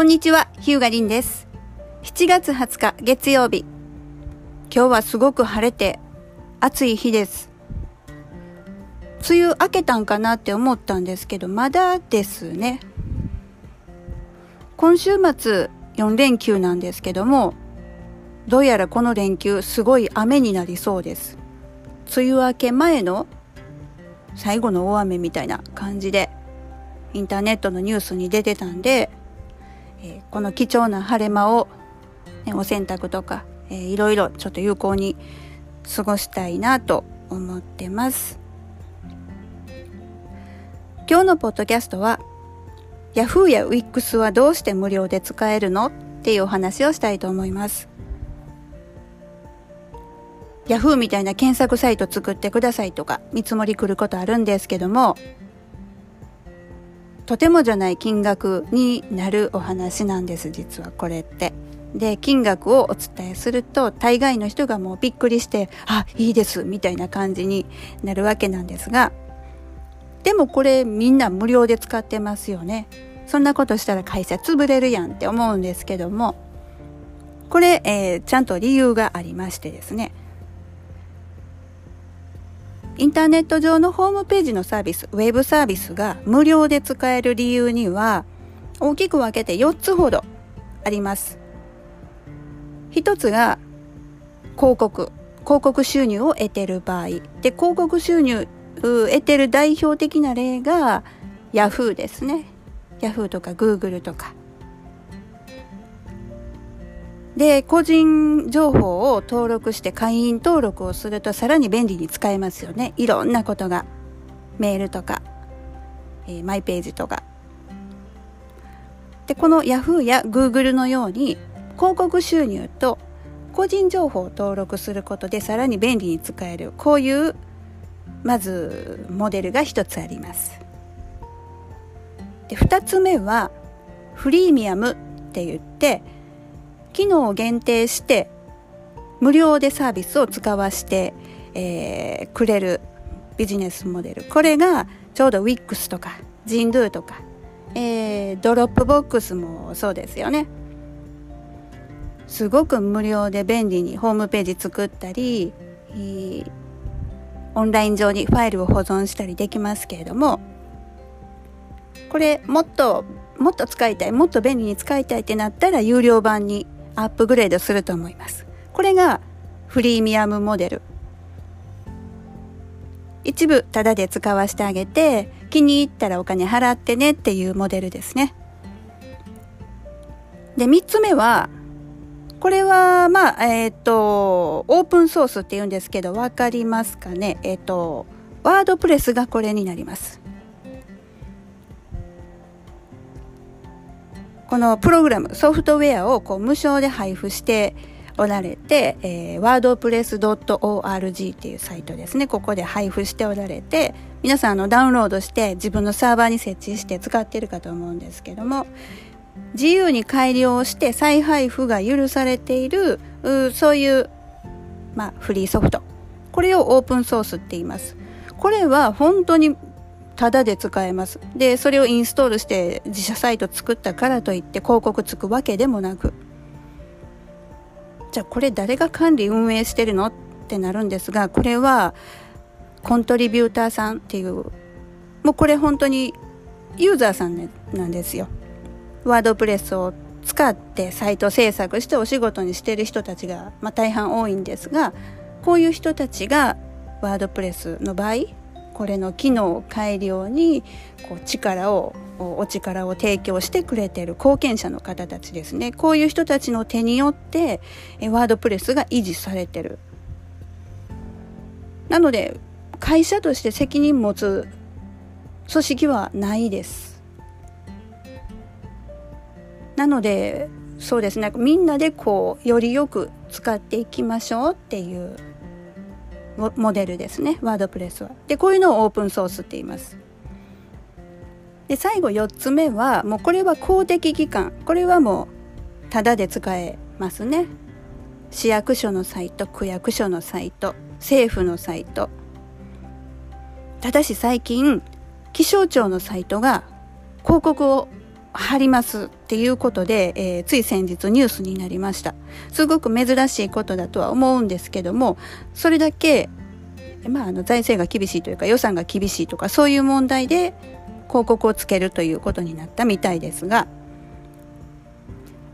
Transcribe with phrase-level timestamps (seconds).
[0.00, 1.46] こんにちは、ヒューガリンです。
[2.04, 3.66] 7月20日月曜日。
[4.74, 5.98] 今日はすごく晴れて
[6.58, 7.50] 暑い日です。
[9.28, 12.80] 梅雨明けたんかなって思ったんですけど、まだですね。
[14.78, 17.52] 今週末4連休なんですけども、
[18.48, 21.36] どうやらこの連休すごい雨になりそうです。
[22.16, 23.26] 梅雨明け前の
[24.34, 26.30] 最後の大雨みたいな感じで
[27.12, 29.10] インターネットのニュースに出てたんで、
[30.02, 31.68] えこの貴重な晴れ間を、
[32.44, 35.16] ね、お洗濯とか、えーいろいろちょっと有効に
[35.94, 38.38] 過ごしたいなと思ってます。
[41.08, 42.20] 今日のポッドキャストは
[43.14, 45.92] Yahoo や Wix はどうして無料で使えるのっ
[46.22, 47.88] ていうお話をしたいと思います。
[50.66, 55.16] Yahoo みたいな検索サイト作ってくださいとか見積もり来ることあるんですけども
[57.30, 61.52] とてもじゃない金額になるお話なんです実はこれって。
[61.94, 67.66] で金額をお伝えすると大概の人がもうびっくりして「あいいです」みたいな感じに
[68.02, 69.12] なるわけなんですが
[70.24, 72.88] でもこれみんな無料で使ってますよね。
[73.28, 76.34] そんなことしたら会社潰れるやんって思うんですけども
[77.48, 80.10] これ、えーちゃんと理由がありましてですね
[83.00, 88.26] インターネット上のホームページのサービス、ウェブサービスが無料で使える理由には
[88.78, 90.22] 大きく分けて4つほど
[90.84, 91.38] あります。
[92.90, 93.58] 一つが
[94.54, 95.10] 広告、
[95.44, 97.06] 広告収入を得てる場合。
[97.40, 98.46] で、広告収入
[98.82, 101.02] う得てる代表的な例が
[101.54, 102.44] Yahoo ですね。
[103.00, 104.34] Yahoo とか Google とか。
[107.40, 112.92] で、個人情報を登録して会員登録をするとさらに便利に使えますよね。
[112.98, 113.86] いろんなことが。
[114.58, 115.22] メールとか、
[116.26, 117.22] えーマイページとか。
[119.26, 121.38] で、この Yahoo や Google のように
[121.76, 122.98] 広告収入と
[123.54, 126.74] 個人情報を登録することでさらに便利に使える。
[126.76, 127.34] こういう、
[128.22, 130.60] まず、モデルが一つあります。
[132.48, 133.50] で、二つ目は、
[134.14, 134.94] フリーミアムっ
[135.32, 136.02] て言って、
[136.92, 138.30] 機能を限定して
[139.20, 141.12] 無料でサービスを使わせて、
[141.54, 142.80] えーくれる
[143.36, 144.24] ビジネスモデル。
[144.24, 147.20] これがちょうど WIX とか Jimdo とか、
[147.74, 150.46] えードロップボックスもそうですよね。
[152.26, 155.52] すごく無料で便利にホームページ作ったり
[155.90, 156.50] えー
[157.54, 160.40] オンライン上にファイルを保存したりできますけれども
[162.08, 163.04] これもっと
[163.38, 166.66] もっと使いたいもっと便利に使いたいってなったら有料版に
[167.02, 168.46] アップグレードすると思います。
[168.72, 169.20] これが
[169.66, 170.82] フリーミアムモデル。
[173.22, 178.34] 一部タダで使わせてあげて気に入ったらお金払ってねっていうモデルですね。
[180.56, 181.48] で三つ目は
[182.40, 187.38] これはまあえっ、とオープンソースって言うんですけどわかりますかね？
[187.42, 188.06] えっ、と
[188.42, 190.20] ワードプレスがこれになります。
[194.50, 197.76] このプログラムソフトウェアをこう無償で配布して
[198.18, 202.26] おられて、えー、wordpress.org っていうサイトですね。
[202.26, 203.94] ここで配布しておられて
[204.24, 208.66] 皆さんあのダウンロードして自分のサーバーに設置して使っているかと思うんですけども
[209.52, 214.10] 自由に改良して再配布が許されているうそういう、
[214.96, 215.80] まあ、フリーソフト。
[216.32, 217.96] これをオープンソースって言います。
[218.36, 219.56] これは本当に
[220.20, 221.18] タダで使えます。
[221.34, 226.12] で、それをインストールして自社サイト作ったからといって広告つくわけでもなく。
[228.12, 230.12] じゃあこれ誰が管理運営してるのっ
[230.46, 231.94] てなるんですが、これは
[232.82, 234.34] コントリビューターさんっていう、
[235.22, 236.12] もうこれ本当に
[236.76, 238.28] ユーザーさんなんですよ。
[239.04, 244.92] ワードプレスを使ってサイト制作してお仕事にしてる人たちが、まあ、大半多いんですが、
[245.42, 246.58] こういう人たちが
[247.00, 248.39] ワードプレスの場合、
[248.74, 250.62] これの機能改良に
[251.08, 255.72] こう力をお力を提供してくれてる貢献者の方たちですね。
[255.72, 257.60] こういう人たちの手によって
[258.02, 259.78] ワードプレスが維持されてる。
[261.88, 262.38] なので
[262.78, 264.48] 会社として責任持つ
[265.50, 267.02] 組織はないです。
[269.76, 270.48] なので
[270.78, 271.32] そうですね。
[271.36, 275.16] みんなでこうよりよく使っていきましょうっていう
[276.56, 278.10] モデルですねワードプレスは。
[278.26, 279.98] でこういうのをオープンソースって言います。
[281.68, 285.28] で最後4つ目はもうこれは公的機関これはも
[285.86, 287.46] うタダで使えますね。
[288.30, 292.08] 市役所のサイト区役所のサイト政府のサイト
[293.80, 294.82] ただし最近
[295.32, 296.64] 気象庁のサイトが
[297.22, 297.88] 広告を
[298.32, 302.14] 貼りますっていうことで、えー、つい先日ニュースになりました。
[302.52, 305.18] すごく珍しいことだとは思うんですけども
[305.54, 306.28] それだけ、
[307.08, 310.54] まあ、あの財政が厳しいというか予算が厳しいとかそういう問題で
[311.08, 313.66] 広告をつけるということになったみたいですが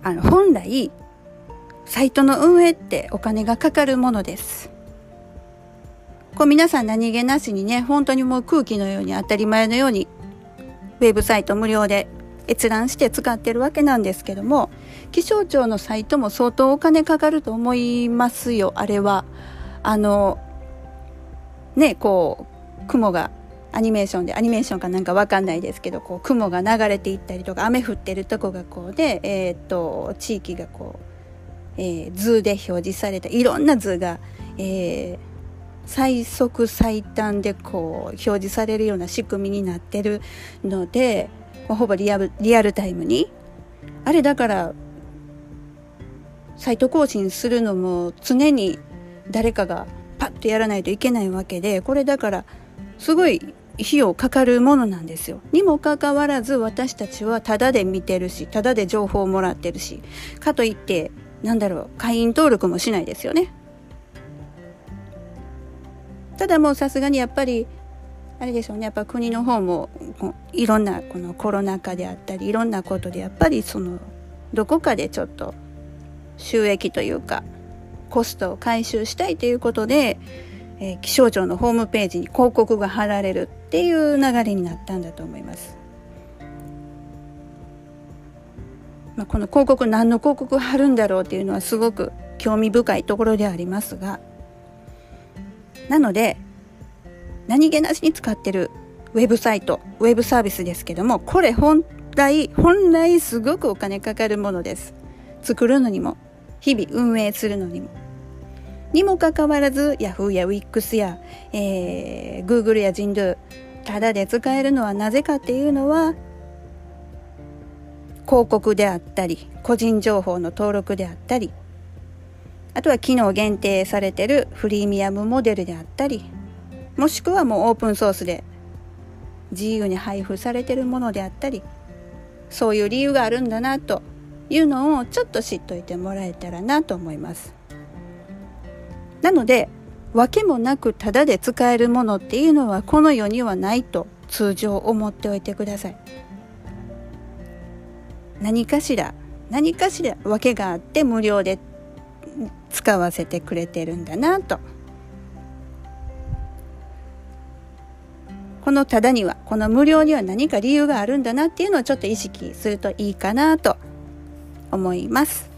[0.02, 0.90] あの本来
[1.86, 4.70] サイトの運営ってお金がかかるものです。
[6.34, 10.06] こう皆さん何気なしにね本当にもう空気のように当たり前のように
[11.00, 12.08] ウェブサイト無料で
[12.48, 14.70] 閲覧して使ってるわけなんですけども
[15.12, 18.72] 気象庁のサイトも相当お金かかると思いますよ。
[18.74, 19.24] あれは。
[19.82, 20.38] あの
[21.76, 22.46] ねこ
[22.82, 23.30] う雲が
[23.70, 30.98] アニメーションでアニメーションかなんかわかんないですけどこう雲が流れていったりとか雨降ってるとこがこうで、えー、っと地域がこ
[31.78, 34.18] う、えー、図で表示されたいろんな図が、
[34.56, 35.18] えー、
[35.84, 40.22] 最速最短でこう表示されるような仕組みになってる
[40.64, 41.28] ので
[41.74, 43.30] ほぼリアルリアルタイムに
[44.04, 44.72] あれだから
[46.56, 48.78] サイト更新するのも常に
[49.30, 49.86] 誰かが
[50.18, 52.44] パッとやらないといけないわけでこれだから
[52.98, 55.42] すごい費用かかるものなんですよ。
[55.52, 60.02] にもかかわらず私たちはタダで見てるしタダで情報をもらってるし
[60.40, 61.10] かといって
[61.42, 63.52] なんだろう会員登録もしないですよね。
[66.38, 67.66] ただもうさすがにやっぱり
[68.38, 69.88] あれでしょうねやっぱ国の方も
[70.52, 73.98] いろんなこのコロナ禍であったりいろんなことでやっぱりその
[74.52, 75.54] どこかでちょっと
[76.36, 77.42] 収益というか
[78.10, 80.18] コストを回収したいということで、
[80.80, 85.76] えー、気象庁のホームページに広告が貼られるっていう流れになったんだと思います。
[89.16, 94.20] まあ、この広告何の広告貼るんだろうっていうのはすごく興味深いところではありますが
[95.88, 96.36] なので
[97.48, 98.70] 何気なしに使ってる
[99.14, 101.84] ウェブサイトウェブサービスですけどもこれ本
[102.16, 104.94] 来本来すごくお金かかるものです。
[105.42, 106.16] 作るのにも
[106.60, 107.88] 日々運営するのにも。
[108.92, 111.18] にもかかわらず Yahoo や Wix や、
[111.52, 113.36] えー、Google や Jindo
[113.84, 116.14] ただで使えるのはなぜかっていうのは
[118.26, 121.52] 広告であったり個人情報の登録であったり
[122.74, 126.24] あとは機能限定されてるフリーミアムモデルであったり
[126.96, 128.42] もしくはもうオープンソースで
[129.50, 131.62] 自由に配布されてるものであったり
[132.50, 134.02] そういう理由があるんだなと
[134.48, 137.54] いうのをちょっと知っといてもらえたらなと思います。
[139.22, 139.68] なので
[140.14, 145.96] 訳もなくタダで使えるものっていうのはこの世にはないと通常思っておいてください。
[148.40, 149.14] 何かしら
[149.50, 151.58] 何かしら訳があって無料で
[152.70, 154.58] 使わせてくれてるんだなと
[158.66, 163.76] このただにはこの無料には何か理由があるんだなっていうのをちょっと意識するといいかなと
[164.72, 165.48] 思います。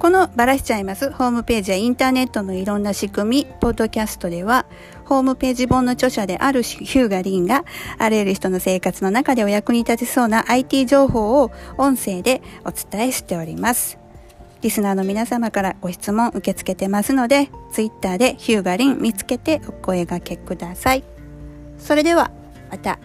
[0.00, 4.66] このバラしちゃいますホームページやインターネットのいろんな仕組みポッドキャストでは
[5.04, 7.64] ホームページ本の著者であるヒューガリンが
[7.98, 13.99] あらゆる人の生活の中でお役に立てそうな IT 情報を音声でお伝えしております。
[14.62, 21.04] リスナーの皆様からご質問受け付けてますので、ツイッターでヒューガリン見つけてお声がけください。
[21.78, 22.30] それでは、
[22.70, 22.98] また